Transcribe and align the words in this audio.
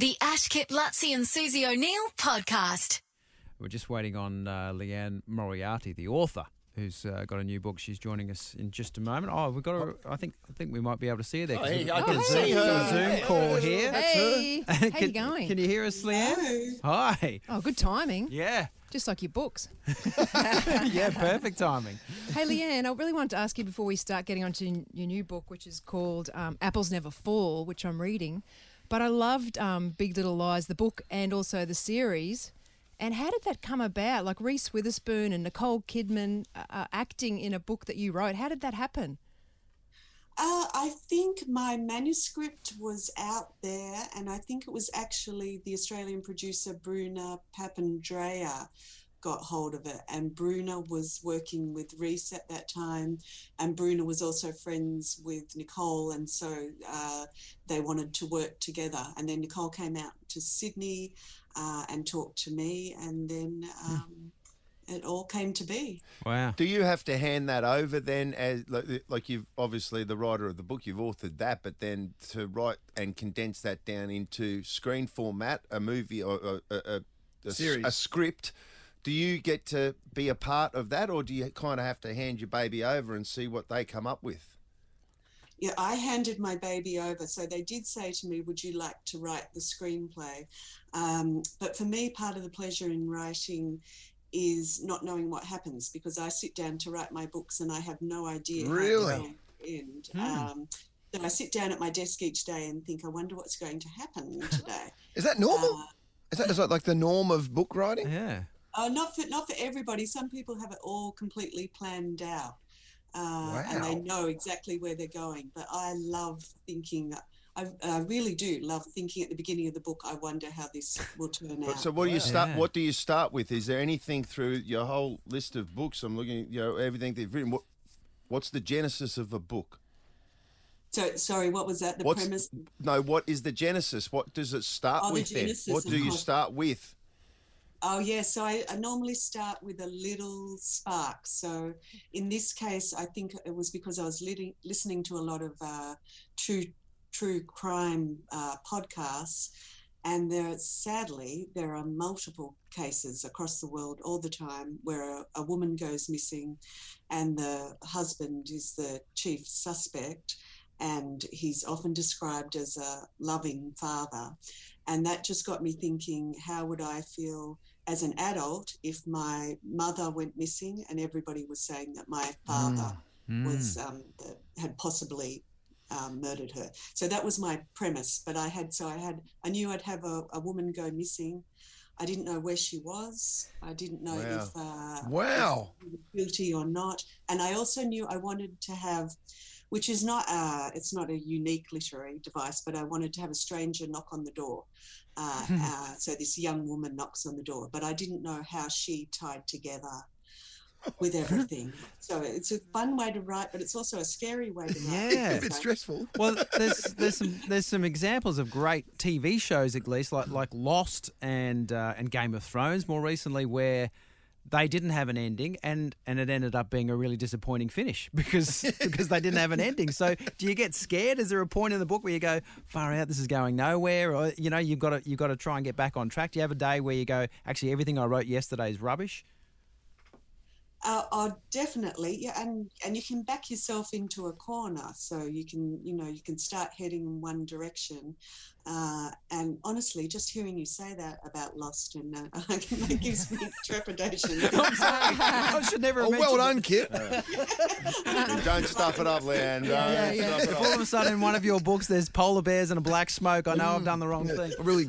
The 0.00 0.16
Ash 0.22 0.48
Kip 0.48 0.68
Luttsy 0.70 1.14
and 1.14 1.28
Susie 1.28 1.66
O'Neill 1.66 2.08
podcast. 2.16 3.02
We're 3.58 3.68
just 3.68 3.90
waiting 3.90 4.16
on 4.16 4.48
uh, 4.48 4.72
Liane 4.74 5.22
Moriarty, 5.26 5.92
the 5.92 6.08
author, 6.08 6.44
who's 6.74 7.04
uh, 7.04 7.26
got 7.26 7.38
a 7.38 7.44
new 7.44 7.60
book. 7.60 7.78
She's 7.78 7.98
joining 7.98 8.30
us 8.30 8.54
in 8.58 8.70
just 8.70 8.96
a 8.96 9.02
moment. 9.02 9.30
Oh, 9.30 9.50
we've 9.50 9.62
got. 9.62 9.74
A, 9.74 9.94
I 10.08 10.16
think. 10.16 10.32
I 10.48 10.54
think 10.54 10.72
we 10.72 10.80
might 10.80 11.00
be 11.00 11.08
able 11.08 11.18
to 11.18 11.24
see 11.24 11.42
her 11.42 11.46
there. 11.48 11.58
'cause 11.58 11.68
Oh, 11.68 11.76
we've 11.76 11.86
hey, 11.86 11.92
I 11.92 12.00
got 12.00 12.06
can 12.08 12.16
a 12.16 12.22
see 12.22 12.52
Zoom, 12.54 12.62
her. 12.64 12.88
Zoom 12.88 12.98
Hey, 13.10 13.20
call 13.26 13.54
hey, 13.56 13.60
here. 13.60 13.92
Hey, 13.92 14.64
how 14.68 14.84
you 14.86 14.90
can, 14.92 15.12
going? 15.12 15.48
Can 15.48 15.58
you 15.58 15.66
hear 15.66 15.84
us, 15.84 16.02
Liane? 16.02 16.78
Hi. 16.82 17.40
Oh, 17.50 17.60
good 17.60 17.76
timing. 17.76 18.28
Yeah. 18.30 18.68
Just 18.90 19.06
like 19.06 19.20
your 19.20 19.28
books. 19.28 19.68
yeah. 20.34 21.10
Perfect 21.10 21.58
timing. 21.58 21.98
hey, 22.32 22.46
Liane, 22.46 22.86
I 22.86 22.92
really 22.92 23.12
wanted 23.12 23.30
to 23.30 23.36
ask 23.36 23.58
you 23.58 23.64
before 23.64 23.84
we 23.84 23.96
start 23.96 24.24
getting 24.24 24.44
onto 24.44 24.64
your 24.94 25.06
new 25.06 25.24
book, 25.24 25.44
which 25.50 25.66
is 25.66 25.78
called 25.80 26.30
um, 26.32 26.56
Apples 26.62 26.90
Never 26.90 27.10
Fall, 27.10 27.66
which 27.66 27.84
I'm 27.84 28.00
reading. 28.00 28.42
But 28.90 29.00
I 29.00 29.06
loved 29.06 29.56
um, 29.56 29.90
Big 29.90 30.16
Little 30.16 30.36
Lies, 30.36 30.66
the 30.66 30.74
book, 30.74 31.00
and 31.08 31.32
also 31.32 31.64
the 31.64 31.74
series. 31.74 32.52
And 32.98 33.14
how 33.14 33.30
did 33.30 33.44
that 33.44 33.62
come 33.62 33.80
about? 33.80 34.24
Like 34.24 34.40
Reese 34.40 34.72
Witherspoon 34.72 35.32
and 35.32 35.44
Nicole 35.44 35.82
Kidman 35.82 36.44
uh, 36.56 36.64
uh, 36.68 36.84
acting 36.92 37.38
in 37.38 37.54
a 37.54 37.60
book 37.60 37.86
that 37.86 37.96
you 37.96 38.10
wrote. 38.10 38.34
How 38.34 38.48
did 38.48 38.60
that 38.62 38.74
happen? 38.74 39.18
Uh, 40.36 40.66
I 40.74 40.92
think 41.08 41.46
my 41.46 41.76
manuscript 41.76 42.72
was 42.80 43.10
out 43.16 43.60
there, 43.62 44.02
and 44.16 44.28
I 44.28 44.38
think 44.38 44.64
it 44.66 44.72
was 44.72 44.90
actually 44.92 45.62
the 45.64 45.72
Australian 45.72 46.20
producer 46.20 46.74
Bruna 46.74 47.38
Papandrea 47.56 48.68
got 49.20 49.40
hold 49.40 49.74
of 49.74 49.86
it. 49.86 50.00
And 50.08 50.34
Bruna 50.34 50.80
was 50.80 51.20
working 51.22 51.74
with 51.74 51.94
Reese 51.98 52.32
at 52.32 52.48
that 52.48 52.68
time, 52.68 53.18
and 53.58 53.76
Bruna 53.76 54.04
was 54.04 54.22
also 54.22 54.52
friends 54.52 55.20
with 55.24 55.44
Nicole, 55.56 56.12
and 56.12 56.28
so 56.28 56.68
uh, 56.88 57.26
they 57.66 57.80
wanted 57.80 58.14
to 58.14 58.26
work 58.26 58.58
together. 58.60 59.04
And 59.16 59.28
then 59.28 59.40
Nicole 59.40 59.70
came 59.70 59.96
out 59.96 60.12
to 60.28 60.40
Sydney 60.40 61.14
uh, 61.56 61.84
and 61.88 62.06
talked 62.06 62.38
to 62.44 62.50
me, 62.50 62.94
and 63.00 63.28
then 63.28 63.64
um, 63.88 64.32
it 64.90 65.04
all 65.04 65.24
came 65.24 65.52
to 65.54 65.64
be. 65.64 66.02
Wow. 66.26 66.52
Do 66.56 66.64
you 66.64 66.82
have 66.82 67.04
to 67.04 67.16
hand 67.16 67.48
that 67.48 67.64
over 67.64 68.00
then, 68.00 68.34
as 68.34 68.64
like, 68.68 69.04
like 69.08 69.28
you've 69.28 69.46
obviously 69.56 70.04
the 70.04 70.16
writer 70.16 70.46
of 70.46 70.56
the 70.56 70.62
book, 70.62 70.86
you've 70.86 70.98
authored 70.98 71.38
that, 71.38 71.60
but 71.62 71.80
then 71.80 72.14
to 72.30 72.46
write 72.46 72.78
and 72.96 73.16
condense 73.16 73.60
that 73.62 73.84
down 73.84 74.10
into 74.10 74.62
screen 74.64 75.06
format, 75.06 75.62
a 75.70 75.80
movie 75.80 76.22
or 76.22 76.60
a, 76.70 76.74
a, 76.74 76.78
a, 76.96 77.00
a, 77.46 77.52
Series. 77.52 77.86
a 77.86 77.90
script. 77.90 78.52
Do 79.02 79.10
you 79.10 79.38
get 79.38 79.64
to 79.66 79.94
be 80.12 80.28
a 80.28 80.34
part 80.34 80.74
of 80.74 80.90
that, 80.90 81.08
or 81.10 81.22
do 81.22 81.32
you 81.32 81.50
kind 81.50 81.80
of 81.80 81.86
have 81.86 82.00
to 82.02 82.14
hand 82.14 82.40
your 82.40 82.48
baby 82.48 82.84
over 82.84 83.14
and 83.14 83.26
see 83.26 83.46
what 83.48 83.68
they 83.68 83.84
come 83.84 84.06
up 84.06 84.22
with? 84.22 84.56
Yeah, 85.58 85.72
I 85.76 85.94
handed 85.94 86.38
my 86.38 86.56
baby 86.56 86.98
over. 86.98 87.26
So 87.26 87.46
they 87.46 87.62
did 87.62 87.86
say 87.86 88.12
to 88.12 88.26
me, 88.26 88.40
Would 88.40 88.62
you 88.62 88.78
like 88.78 89.02
to 89.06 89.18
write 89.18 89.52
the 89.54 89.60
screenplay? 89.60 90.46
Um, 90.94 91.42
but 91.58 91.76
for 91.76 91.84
me, 91.84 92.10
part 92.10 92.36
of 92.36 92.42
the 92.42 92.50
pleasure 92.50 92.86
in 92.88 93.08
writing 93.08 93.80
is 94.32 94.82
not 94.84 95.04
knowing 95.04 95.28
what 95.30 95.44
happens 95.44 95.88
because 95.88 96.16
I 96.18 96.28
sit 96.28 96.54
down 96.54 96.78
to 96.78 96.90
write 96.90 97.12
my 97.12 97.26
books 97.26 97.60
and 97.60 97.70
I 97.72 97.80
have 97.80 98.00
no 98.00 98.26
idea 98.26 98.66
how 98.66 98.72
Really? 98.72 99.06
they're 99.06 99.18
going 99.18 99.34
to 99.62 99.78
end. 99.78 100.08
Um, 100.14 100.68
so 101.12 101.22
I 101.24 101.28
sit 101.28 101.52
down 101.52 101.72
at 101.72 101.80
my 101.80 101.90
desk 101.90 102.22
each 102.22 102.44
day 102.44 102.68
and 102.68 102.84
think, 102.86 103.04
I 103.04 103.08
wonder 103.08 103.34
what's 103.34 103.56
going 103.56 103.80
to 103.80 103.88
happen 103.88 104.40
today. 104.50 104.86
Is 105.14 105.24
that 105.24 105.38
normal? 105.38 105.74
Uh, 105.74 105.84
is 106.32 106.38
that 106.38 106.50
is 106.50 106.56
that 106.58 106.70
like 106.70 106.84
the 106.84 106.94
norm 106.94 107.30
of 107.30 107.52
book 107.52 107.74
writing? 107.74 108.10
Yeah. 108.10 108.44
Uh, 108.74 108.88
not 108.88 109.14
for 109.16 109.26
not 109.28 109.48
for 109.48 109.56
everybody. 109.58 110.06
Some 110.06 110.30
people 110.30 110.58
have 110.60 110.70
it 110.72 110.78
all 110.82 111.12
completely 111.12 111.68
planned 111.76 112.22
out, 112.22 112.56
uh, 113.14 113.62
and 113.68 113.82
they 113.84 113.94
know 113.96 114.26
exactly 114.26 114.78
where 114.78 114.94
they're 114.94 115.08
going. 115.08 115.50
But 115.54 115.66
I 115.70 115.94
love 115.96 116.44
thinking. 116.66 117.14
I, 117.56 117.66
I 117.82 117.98
really 118.00 118.36
do 118.36 118.60
love 118.62 118.86
thinking 118.94 119.24
at 119.24 119.28
the 119.28 119.34
beginning 119.34 119.66
of 119.66 119.74
the 119.74 119.80
book. 119.80 120.00
I 120.06 120.14
wonder 120.14 120.48
how 120.50 120.68
this 120.72 120.98
will 121.18 121.28
turn 121.28 121.64
out. 121.64 121.80
so 121.80 121.90
what 121.90 122.06
do 122.06 122.12
you 122.12 122.20
start? 122.20 122.50
Yeah. 122.50 122.56
What 122.58 122.72
do 122.72 122.80
you 122.80 122.92
start 122.92 123.32
with? 123.32 123.50
Is 123.50 123.66
there 123.66 123.80
anything 123.80 124.22
through 124.22 124.62
your 124.64 124.84
whole 124.84 125.20
list 125.26 125.56
of 125.56 125.74
books? 125.74 126.04
I'm 126.04 126.16
looking, 126.16 126.46
you 126.48 126.60
know, 126.60 126.76
everything 126.76 127.14
they've 127.14 127.32
written. 127.34 127.50
What, 127.50 127.62
what's 128.28 128.50
the 128.50 128.60
genesis 128.60 129.18
of 129.18 129.32
a 129.32 129.40
book? 129.40 129.80
So 130.92 131.16
sorry, 131.16 131.50
what 131.50 131.66
was 131.66 131.80
that? 131.80 131.98
The 131.98 132.04
What's 132.04 132.22
premise? 132.22 132.48
no? 132.80 133.02
What 133.02 133.24
is 133.26 133.42
the 133.42 133.52
genesis? 133.52 134.10
What 134.10 134.32
does 134.32 134.54
it 134.54 134.64
start 134.64 135.02
Oh, 135.04 135.08
the 135.08 135.14
with? 135.14 135.30
Then 135.30 135.74
what 135.74 135.84
do 135.84 135.96
you 135.98 136.12
start 136.12 136.52
with? 136.52 136.94
Oh 137.82 137.98
yeah, 137.98 138.20
so 138.22 138.44
I, 138.44 138.62
I 138.68 138.76
normally 138.76 139.14
start 139.14 139.58
with 139.62 139.80
a 139.80 139.86
little 139.86 140.56
spark. 140.58 141.26
So 141.26 141.72
in 142.12 142.28
this 142.28 142.52
case, 142.52 142.92
I 142.92 143.06
think 143.06 143.32
it 143.46 143.54
was 143.54 143.70
because 143.70 143.98
I 143.98 144.04
was 144.04 144.20
li- 144.20 144.54
listening 144.64 145.02
to 145.04 145.14
a 145.14 145.26
lot 145.30 145.40
of 145.42 145.52
uh, 145.62 145.94
true 146.36 146.64
true 147.12 147.42
crime 147.44 148.18
uh, 148.32 148.56
podcasts, 148.70 149.48
and 150.04 150.30
there 150.30 150.56
sadly 150.58 151.48
there 151.54 151.74
are 151.74 151.84
multiple 151.86 152.54
cases 152.70 153.24
across 153.24 153.60
the 153.60 153.66
world 153.66 153.98
all 154.04 154.20
the 154.20 154.28
time 154.28 154.78
where 154.82 155.18
a, 155.18 155.24
a 155.36 155.42
woman 155.42 155.74
goes 155.74 156.10
missing, 156.10 156.58
and 157.10 157.38
the 157.38 157.76
husband 157.84 158.48
is 158.50 158.74
the 158.76 159.00
chief 159.14 159.46
suspect, 159.46 160.36
and 160.80 161.24
he's 161.32 161.64
often 161.64 161.94
described 161.94 162.56
as 162.56 162.76
a 162.76 163.06
loving 163.18 163.72
father. 163.80 164.30
And 164.86 165.04
that 165.06 165.24
just 165.24 165.46
got 165.46 165.62
me 165.62 165.72
thinking 165.72 166.34
how 166.46 166.64
would 166.66 166.80
I 166.80 167.02
feel 167.02 167.58
as 167.86 168.02
an 168.02 168.14
adult 168.18 168.72
if 168.82 169.06
my 169.06 169.56
mother 169.64 170.10
went 170.10 170.36
missing 170.36 170.84
and 170.88 171.00
everybody 171.00 171.44
was 171.48 171.60
saying 171.60 171.94
that 171.94 172.08
my 172.08 172.30
father 172.46 172.96
Mm. 173.28 173.44
was 173.46 173.76
um, 173.76 174.02
that 174.18 174.38
had 174.58 174.76
possibly 174.76 175.44
um, 175.92 176.20
murdered 176.20 176.50
her. 176.50 176.68
So 176.94 177.06
that 177.06 177.24
was 177.24 177.38
my 177.38 177.60
premise. 177.76 178.22
But 178.26 178.36
I 178.36 178.48
had 178.48 178.74
so 178.74 178.88
I 178.88 178.96
had 178.96 179.20
I 179.44 179.50
knew 179.50 179.70
I'd 179.70 179.82
have 179.82 180.02
a, 180.04 180.22
a 180.32 180.40
woman 180.40 180.72
go 180.72 180.90
missing. 180.90 181.44
I 181.98 182.06
didn't 182.06 182.24
know 182.24 182.40
where 182.40 182.56
she 182.56 182.78
was. 182.78 183.46
I 183.62 183.72
didn't 183.74 184.02
know 184.02 184.16
Wow. 184.16 184.36
if 184.36 184.48
uh, 184.56 185.08
Wow. 185.08 185.74
if 185.78 185.84
she 185.84 185.90
was 185.90 186.00
guilty 186.16 186.54
or 186.54 186.66
not. 186.66 187.04
And 187.28 187.40
I 187.40 187.52
also 187.54 187.82
knew 187.82 188.04
I 188.06 188.16
wanted 188.16 188.60
to 188.62 188.72
have, 188.72 189.10
which 189.70 189.88
is 189.88 190.04
not 190.04 190.28
a, 190.28 190.70
it's 190.74 190.92
not 190.92 191.10
a 191.10 191.16
unique 191.16 191.66
literary 191.72 192.18
device, 192.22 192.62
but 192.64 192.76
I 192.76 192.82
wanted 192.82 193.12
to 193.14 193.20
have 193.22 193.30
a 193.30 193.34
stranger 193.34 193.86
knock 193.88 194.08
on 194.12 194.24
the 194.24 194.32
door. 194.32 194.64
Uh, 195.16 195.46
uh, 195.50 195.94
so 195.98 196.14
this 196.18 196.38
young 196.38 196.68
woman 196.68 196.94
knocks 196.94 197.26
on 197.26 197.36
the 197.36 197.42
door, 197.42 197.68
but 197.72 197.82
I 197.82 197.92
didn't 197.92 198.22
know 198.22 198.42
how 198.48 198.68
she 198.68 199.08
tied 199.12 199.46
together 199.46 199.88
with 200.98 201.14
everything. 201.14 201.72
so 201.98 202.22
it's 202.22 202.52
a 202.52 202.58
fun 202.72 202.96
way 202.96 203.12
to 203.12 203.20
write, 203.20 203.52
but 203.52 203.60
it's 203.60 203.74
also 203.74 203.98
a 203.98 204.04
scary 204.04 204.50
way 204.50 204.66
to 204.66 204.78
write. 204.80 205.12
Yeah. 205.12 205.40
It's 205.42 205.56
stressful. 205.56 206.06
Well, 206.18 206.36
there's 206.56 206.82
there's 206.96 207.16
some 207.16 207.40
there's 207.48 207.66
some 207.66 207.84
examples 207.84 208.38
of 208.38 208.50
great 208.50 208.98
TV 208.98 209.40
shows 209.40 209.76
at 209.76 209.86
least 209.86 210.12
like 210.12 210.28
like 210.28 210.48
Lost 210.52 211.10
and 211.22 211.72
uh, 211.72 211.94
and 211.96 212.10
Game 212.10 212.34
of 212.34 212.42
Thrones 212.42 212.88
more 212.88 213.00
recently 213.00 213.46
where 213.46 213.90
they 214.48 214.68
didn't 214.68 214.90
have 214.90 215.08
an 215.08 215.16
ending 215.16 215.56
and 215.62 215.94
and 216.06 216.18
it 216.18 216.28
ended 216.28 216.54
up 216.54 216.70
being 216.70 216.90
a 216.90 216.96
really 216.96 217.16
disappointing 217.16 217.68
finish 217.68 218.10
because 218.14 218.62
because 218.80 219.08
they 219.08 219.20
didn't 219.20 219.38
have 219.38 219.52
an 219.52 219.60
ending. 219.60 219.90
So 219.90 220.14
do 220.38 220.46
you 220.46 220.54
get 220.54 220.74
scared? 220.74 221.18
Is 221.18 221.28
there 221.28 221.40
a 221.40 221.46
point 221.46 221.72
in 221.72 221.80
the 221.80 221.86
book 221.86 222.04
where 222.04 222.12
you 222.12 222.20
go 222.20 222.40
far 222.66 222.92
out? 222.92 223.08
This 223.08 223.18
is 223.18 223.26
going 223.26 223.56
nowhere, 223.56 224.14
or 224.14 224.32
you 224.36 224.50
know 224.50 224.58
you've 224.58 224.78
got 224.78 224.90
to 224.90 225.08
you've 225.08 225.18
got 225.18 225.28
to 225.28 225.36
try 225.36 225.56
and 225.56 225.64
get 225.64 225.76
back 225.76 225.96
on 225.96 226.08
track. 226.08 226.32
Do 226.32 226.38
you 226.38 226.42
have 226.42 226.50
a 226.50 226.56
day 226.56 226.80
where 226.80 226.94
you 226.94 227.04
go 227.04 227.26
actually 227.46 227.72
everything 227.72 227.98
I 227.98 228.06
wrote 228.06 228.26
yesterday 228.26 228.70
is 228.70 228.80
rubbish? 228.80 229.24
Uh, 230.82 231.02
oh, 231.12 231.32
definitely, 231.50 232.16
yeah, 232.22 232.40
and 232.40 232.70
and 232.86 232.96
you 232.96 233.02
can 233.02 233.22
back 233.22 233.50
yourself 233.50 233.92
into 233.92 234.28
a 234.28 234.32
corner, 234.32 234.88
so 234.94 235.24
you 235.24 235.44
can, 235.44 235.78
you 235.84 235.92
know, 235.94 236.06
you 236.08 236.22
can 236.22 236.38
start 236.38 236.70
heading 236.76 237.02
in 237.04 237.20
one 237.20 237.44
direction. 237.44 238.14
Uh, 238.66 239.10
and 239.30 239.56
honestly, 239.64 240.06
just 240.06 240.30
hearing 240.30 240.56
you 240.56 240.64
say 240.66 240.94
that 240.94 241.18
about 241.26 241.56
Lost, 241.56 241.96
and 241.96 242.14
uh, 242.16 242.20
that 242.48 242.98
gives 243.00 243.30
me 243.30 243.38
trepidation. 243.66 244.40
I'm 244.54 244.74
sorry, 244.74 245.16
I 245.18 245.62
should 245.68 245.82
never. 245.82 246.00
Oh, 246.02 246.10
have 246.12 246.18
well 246.20 246.36
mentioned 246.38 246.62
done, 246.62 246.88
Kip. 246.88 248.44
Don't 248.44 248.64
stuff 248.66 248.98
it 249.00 249.06
up, 249.06 249.22
Liane. 249.24 249.62
Don't 249.62 249.70
Yeah, 249.72 250.12
yeah. 250.12 250.38
stuff 250.38 250.42
it 250.44 250.48
If 250.50 250.56
up. 250.56 250.62
all 250.62 250.72
of 250.74 250.80
a 250.80 250.86
sudden 250.86 251.12
in 251.14 251.20
one 251.20 251.34
of 251.34 251.44
your 251.44 251.60
books 251.60 251.86
there's 251.88 252.08
polar 252.08 252.42
bears 252.42 252.70
and 252.70 252.78
a 252.78 252.80
black 252.82 253.10
smoke, 253.10 253.48
I 253.48 253.54
know 253.54 253.70
I've 253.76 253.84
done 253.84 253.98
the 254.00 254.08
wrong 254.08 254.26
thing. 254.28 254.52
A 254.58 254.62
really 254.62 254.88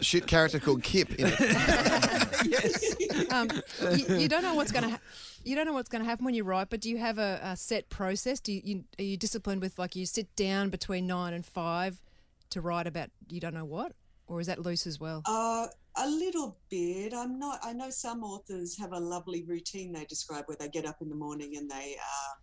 shit 0.00 0.26
character 0.26 0.60
called 0.60 0.82
Kip 0.84 1.10
in 1.14 1.26
it. 1.28 2.21
Yes. 2.44 2.94
Um, 3.30 3.48
you, 3.96 4.16
you 4.16 4.28
don't 4.28 4.42
know 4.42 4.54
what's 4.54 4.72
going 4.72 4.84
to. 4.84 4.90
Ha- 4.90 5.00
you 5.44 5.56
don't 5.56 5.66
know 5.66 5.72
what's 5.72 5.88
going 5.88 6.02
to 6.02 6.08
happen 6.08 6.24
when 6.24 6.34
you 6.34 6.44
write, 6.44 6.70
but 6.70 6.80
do 6.80 6.88
you 6.88 6.98
have 6.98 7.18
a, 7.18 7.40
a 7.42 7.56
set 7.56 7.88
process? 7.88 8.40
Do 8.40 8.52
you, 8.52 8.60
you 8.64 8.84
are 8.98 9.02
you 9.02 9.16
disciplined 9.16 9.60
with 9.60 9.78
like 9.78 9.96
you 9.96 10.06
sit 10.06 10.34
down 10.36 10.70
between 10.70 11.06
nine 11.06 11.34
and 11.34 11.44
five 11.44 12.00
to 12.50 12.60
write 12.60 12.86
about 12.86 13.10
you 13.28 13.40
don't 13.40 13.54
know 13.54 13.64
what, 13.64 13.92
or 14.26 14.40
is 14.40 14.46
that 14.46 14.60
loose 14.60 14.86
as 14.86 15.00
well? 15.00 15.22
Uh, 15.26 15.66
a 15.96 16.08
little 16.08 16.58
bit. 16.70 17.12
I'm 17.14 17.38
not. 17.38 17.58
I 17.62 17.72
know 17.72 17.90
some 17.90 18.22
authors 18.22 18.78
have 18.78 18.92
a 18.92 18.98
lovely 18.98 19.42
routine 19.42 19.92
they 19.92 20.04
describe 20.04 20.44
where 20.46 20.56
they 20.58 20.68
get 20.68 20.86
up 20.86 20.96
in 21.00 21.08
the 21.08 21.14
morning 21.14 21.56
and 21.56 21.70
they, 21.70 21.96
uh, 21.98 22.34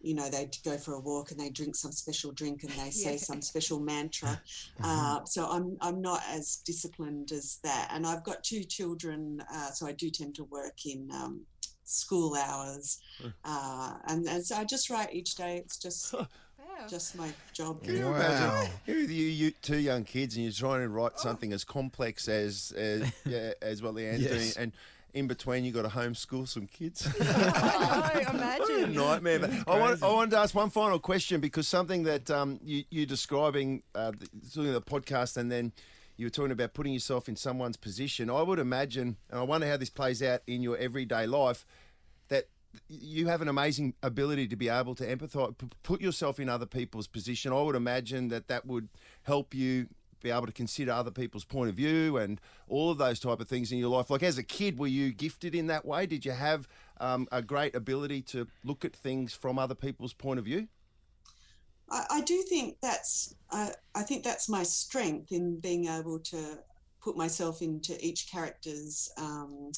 you 0.00 0.14
know, 0.14 0.28
they 0.30 0.48
go 0.64 0.76
for 0.78 0.94
a 0.94 1.00
walk 1.00 1.30
and 1.30 1.40
they 1.40 1.50
drink 1.50 1.74
some 1.76 1.92
special 1.92 2.32
drink 2.32 2.62
and 2.62 2.72
they 2.72 2.90
say 3.04 3.12
Yeah. 3.12 3.16
some 3.18 3.42
special 3.42 3.80
mantra. 3.80 4.40
Uh, 4.84 5.24
so 5.24 5.48
I'm 5.50 5.76
I'm 5.80 6.00
not 6.00 6.22
as 6.28 6.56
disciplined 6.64 7.32
as 7.32 7.58
that. 7.64 7.88
And 7.92 8.06
I've 8.06 8.22
got 8.24 8.44
two 8.44 8.62
children, 8.64 9.42
uh, 9.52 9.70
so 9.70 9.86
I 9.86 9.92
do 9.92 10.10
tend 10.10 10.34
to 10.36 10.44
work 10.44 10.84
in. 10.84 11.08
Um, 11.12 11.46
school 11.88 12.34
hours 12.34 12.98
uh, 13.44 13.94
and, 14.08 14.26
and 14.28 14.44
so 14.44 14.56
i 14.56 14.64
just 14.64 14.90
write 14.90 15.14
each 15.14 15.36
day 15.36 15.58
it's 15.64 15.78
just 15.78 16.12
just 16.90 17.16
my 17.16 17.32
job. 17.52 17.82
Can 17.82 17.96
you 17.96 18.06
Wow. 18.06 18.16
imagine? 18.16 18.80
Here 18.84 18.96
are 18.96 19.10
you, 19.10 19.26
you 19.26 19.50
two 19.62 19.78
young 19.78 20.04
kids, 20.04 20.36
and 20.36 20.44
you're 20.44 20.52
trying 20.52 20.82
to 20.82 20.88
write 20.88 21.18
something 21.18 21.52
as 21.52 21.64
complex 21.64 22.28
as 22.28 22.72
as, 22.76 23.10
yeah, 23.24 23.52
as 23.62 23.82
what 23.82 23.94
Liane's 23.94 24.20
Yes. 24.22 24.30
doing, 24.32 24.52
and 24.56 24.72
in 25.16 25.26
between 25.26 25.64
you 25.64 25.72
got 25.72 25.82
to 25.82 25.88
homeschool 25.88 26.46
some 26.46 26.66
kids. 26.66 27.08
Oh, 27.18 28.10
imagine. 28.34 28.94
nightmare. 28.94 29.38
But 29.38 29.50
I, 29.66 29.78
want, 29.80 30.02
I 30.02 30.08
wanted 30.08 30.30
to 30.32 30.38
ask 30.38 30.54
one 30.54 30.70
final 30.70 30.98
question 30.98 31.40
because 31.40 31.66
something 31.66 32.02
that 32.04 32.30
um, 32.30 32.60
you, 32.62 32.84
you're 32.90 33.06
describing, 33.06 33.82
uh, 33.94 34.12
the- 34.12 34.28
doing 34.54 34.72
the 34.72 34.80
podcast, 34.82 35.36
and 35.36 35.50
then 35.50 35.72
you 36.16 36.26
were 36.26 36.30
talking 36.30 36.50
about 36.52 36.74
putting 36.74 36.92
yourself 36.92 37.28
in 37.28 37.36
someone's 37.36 37.76
position. 37.76 38.30
I 38.30 38.42
would 38.42 38.58
imagine, 38.58 39.16
and 39.30 39.40
I 39.40 39.42
wonder 39.42 39.66
how 39.68 39.76
this 39.76 39.90
plays 39.90 40.22
out 40.22 40.40
in 40.46 40.62
your 40.62 40.76
everyday 40.76 41.26
life, 41.26 41.64
that 42.28 42.48
you 42.88 43.26
have 43.28 43.40
an 43.42 43.48
amazing 43.48 43.94
ability 44.02 44.48
to 44.48 44.56
be 44.56 44.68
able 44.68 44.94
to 44.96 45.04
empathise, 45.16 45.54
put 45.82 46.00
yourself 46.00 46.38
in 46.38 46.48
other 46.48 46.66
people's 46.66 47.06
position. 47.06 47.52
I 47.52 47.62
would 47.62 47.76
imagine 47.76 48.28
that 48.28 48.48
that 48.48 48.66
would 48.66 48.88
help 49.22 49.54
you 49.54 49.88
be 50.22 50.30
able 50.30 50.46
to 50.46 50.52
consider 50.52 50.92
other 50.92 51.10
people's 51.10 51.44
point 51.44 51.70
of 51.70 51.76
view 51.76 52.16
and 52.16 52.40
all 52.68 52.90
of 52.90 52.98
those 52.98 53.18
type 53.20 53.40
of 53.40 53.48
things 53.48 53.72
in 53.72 53.78
your 53.78 53.88
life. 53.88 54.10
Like 54.10 54.22
as 54.22 54.38
a 54.38 54.42
kid, 54.42 54.78
were 54.78 54.86
you 54.86 55.12
gifted 55.12 55.54
in 55.54 55.66
that 55.68 55.84
way? 55.84 56.06
Did 56.06 56.24
you 56.24 56.32
have 56.32 56.68
um, 57.00 57.28
a 57.32 57.42
great 57.42 57.74
ability 57.74 58.22
to 58.22 58.46
look 58.64 58.84
at 58.84 58.94
things 58.94 59.34
from 59.34 59.58
other 59.58 59.74
people's 59.74 60.12
point 60.12 60.38
of 60.38 60.44
view? 60.44 60.68
I, 61.90 62.04
I 62.10 62.20
do 62.22 62.42
think 62.42 62.76
that's 62.82 63.34
I, 63.50 63.72
I 63.94 64.02
think 64.02 64.24
that's 64.24 64.48
my 64.48 64.62
strength 64.62 65.32
in 65.32 65.60
being 65.60 65.86
able 65.86 66.18
to 66.18 66.58
put 67.00 67.16
myself 67.16 67.62
into 67.62 67.96
each 68.04 68.30
character's 68.30 69.10
um, 69.16 69.70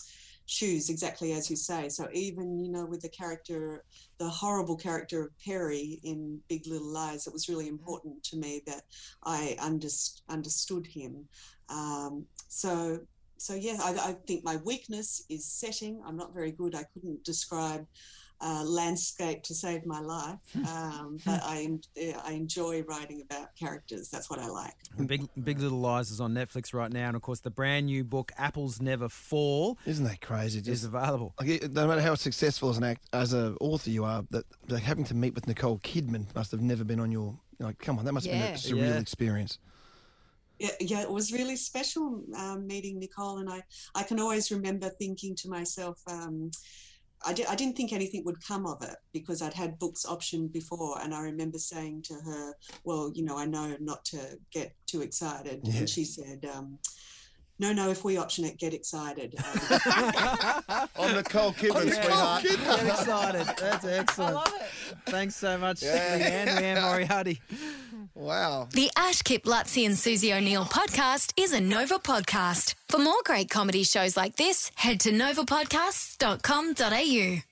shoes, 0.49 0.89
exactly 0.91 1.33
as 1.33 1.49
you 1.51 1.57
say. 1.57 1.89
So 1.89 2.09
even 2.13 2.59
you 2.59 2.71
know 2.71 2.87
with 2.87 3.03
the 3.03 3.09
character, 3.09 3.85
the 4.19 4.29
horrible 4.29 4.77
character 4.77 5.23
of 5.25 5.31
Perry 5.45 6.01
in 6.03 6.41
Big 6.49 6.67
Little 6.67 6.93
Lies, 6.93 7.27
it 7.27 7.33
was 7.33 7.49
really 7.49 7.69
important 7.69 8.23
to 8.25 8.37
me 8.37 8.63
that 8.67 8.83
I 9.25 9.57
underst- 9.61 10.23
understood 10.29 10.87
him. 10.87 11.29
Um, 11.69 12.27
so. 12.49 13.01
So 13.41 13.55
yeah, 13.55 13.77
I, 13.81 13.91
I 14.11 14.13
think 14.27 14.43
my 14.43 14.57
weakness 14.65 15.23
is 15.29 15.45
setting. 15.45 16.03
I'm 16.05 16.17
not 16.17 16.35
very 16.35 16.51
good. 16.51 16.75
I 16.75 16.83
couldn't 16.93 17.23
describe 17.23 17.87
uh, 18.41 18.63
landscape 18.65 19.43
to 19.45 19.55
save 19.55 19.85
my 19.87 20.01
life. 20.01 20.39
Um, 20.67 21.19
but 21.25 21.41
I, 21.43 21.79
I 22.25 22.33
enjoy 22.33 22.83
writing 22.83 23.23
about 23.29 23.55
characters. 23.57 24.09
That's 24.09 24.31
what 24.31 24.39
I 24.39 24.49
like. 24.49 24.75
Big 25.07 25.29
Big 25.43 25.61
Little 25.61 25.79
Lies 25.81 26.11
is 26.11 26.21
on 26.21 26.35
Netflix 26.35 26.73
right 26.75 26.93
now, 26.93 27.09
and 27.09 27.17
of 27.17 27.23
course, 27.23 27.41
the 27.41 27.51
brand 27.51 27.87
new 27.87 28.05
book 28.05 28.33
"Apples 28.39 28.81
Never 28.81 29.09
Fall" 29.09 29.79
Isn't 29.87 30.05
that 30.05 30.21
crazy? 30.21 30.59
is 30.71 30.85
available. 30.85 31.35
like, 31.41 31.71
no 31.73 31.87
matter 31.87 32.01
how 32.01 32.15
successful 32.15 32.71
as 32.71 32.79
an 32.79 32.85
act, 32.85 33.07
as 33.13 33.33
an 33.33 33.57
author 33.61 33.91
you 33.91 34.05
are, 34.05 34.25
that 34.31 34.45
like 34.69 34.83
having 34.83 35.05
to 35.05 35.15
meet 35.15 35.35
with 35.35 35.47
Nicole 35.47 35.79
Kidman 35.79 36.33
must 36.35 36.51
have 36.53 36.61
never 36.61 36.85
been 36.85 37.01
on 37.01 37.11
your. 37.11 37.39
Like, 37.61 37.79
come 37.79 37.99
on, 37.99 38.05
that 38.05 38.13
must 38.13 38.27
have 38.27 38.39
been 38.39 38.49
a 38.49 38.53
surreal 38.53 38.95
Yeah. 38.95 38.99
experience. 39.01 39.59
Yeah, 40.61 40.71
yeah, 40.81 41.01
it 41.03 41.11
was 41.11 41.33
really 41.33 41.55
special 41.57 42.23
um, 42.37 42.67
meeting 42.67 42.99
Nicole, 42.99 43.39
and 43.39 43.49
I, 43.49 43.63
I 43.95 44.03
can 44.03 44.19
always 44.19 44.51
remember 44.51 44.89
thinking 44.91 45.37
to 45.37 45.49
myself, 45.49 46.01
um, 46.09 46.51
I, 47.27 47.33
di- 47.33 47.47
I 47.47 47.55
didn't 47.57 47.77
think 47.77 47.93
anything 47.93 48.25
would 48.25 48.37
come 48.47 48.67
of 48.67 48.83
it 48.83 48.97
because 49.13 49.43
I'd 49.43 49.55
had 49.55 49.79
books 49.79 50.07
optioned 50.07 50.53
before, 50.53 51.01
and 51.03 51.13
I 51.15 51.21
remember 51.21 51.59
saying 51.59 52.03
to 52.03 52.15
her, 52.15 52.55
"Well, 52.85 53.11
you 53.15 53.25
know, 53.25 53.37
I 53.37 53.45
know 53.45 53.77
not 53.81 54.05
to 54.07 54.39
get 54.53 54.73
too 54.87 55.03
excited," 55.03 55.61
Yeah. 55.65 55.79
and 55.81 55.89
she 55.91 56.05
said. 56.05 56.49
Um, 56.55 56.79
no, 57.61 57.73
no. 57.73 57.91
If 57.91 58.05
we 58.05 58.17
option 58.19 58.45
it, 58.45 58.57
get 58.57 58.73
excited. 58.73 59.35
I'm 60.97 61.17
Nicole 61.17 61.53
Kidman, 61.53 61.91
sweetheart. 61.93 62.45
Get 62.45 62.53
excited. 62.55 63.47
That's 63.59 63.85
excellent. 63.85 64.31
I 64.31 64.35
love 64.35 64.55
it. 64.61 64.97
Thanks 65.11 65.35
so 65.35 65.59
much, 65.59 65.83
Yeah. 65.83 66.15
Liane, 66.47 66.57
Liane 66.63 66.81
Moriarty. 66.83 67.41
Wow. 68.19 68.69
The 68.75 68.91
Ash 68.97 69.23
Kip 69.23 69.45
Luttsy 69.45 69.87
and 69.87 69.97
Susie 69.97 70.35
O'Neill 70.35 70.65
podcast 70.65 71.33
is 71.37 71.53
a 71.53 71.61
Nova 71.61 72.01
podcast. 72.01 72.75
For 72.89 72.99
more 72.99 73.23
great 73.25 73.49
comedy 73.49 73.85
shows 73.85 74.17
like 74.17 74.35
this, 74.35 74.73
head 74.75 74.99
to 75.01 75.13
novapodcasts.com.au. 75.13 77.48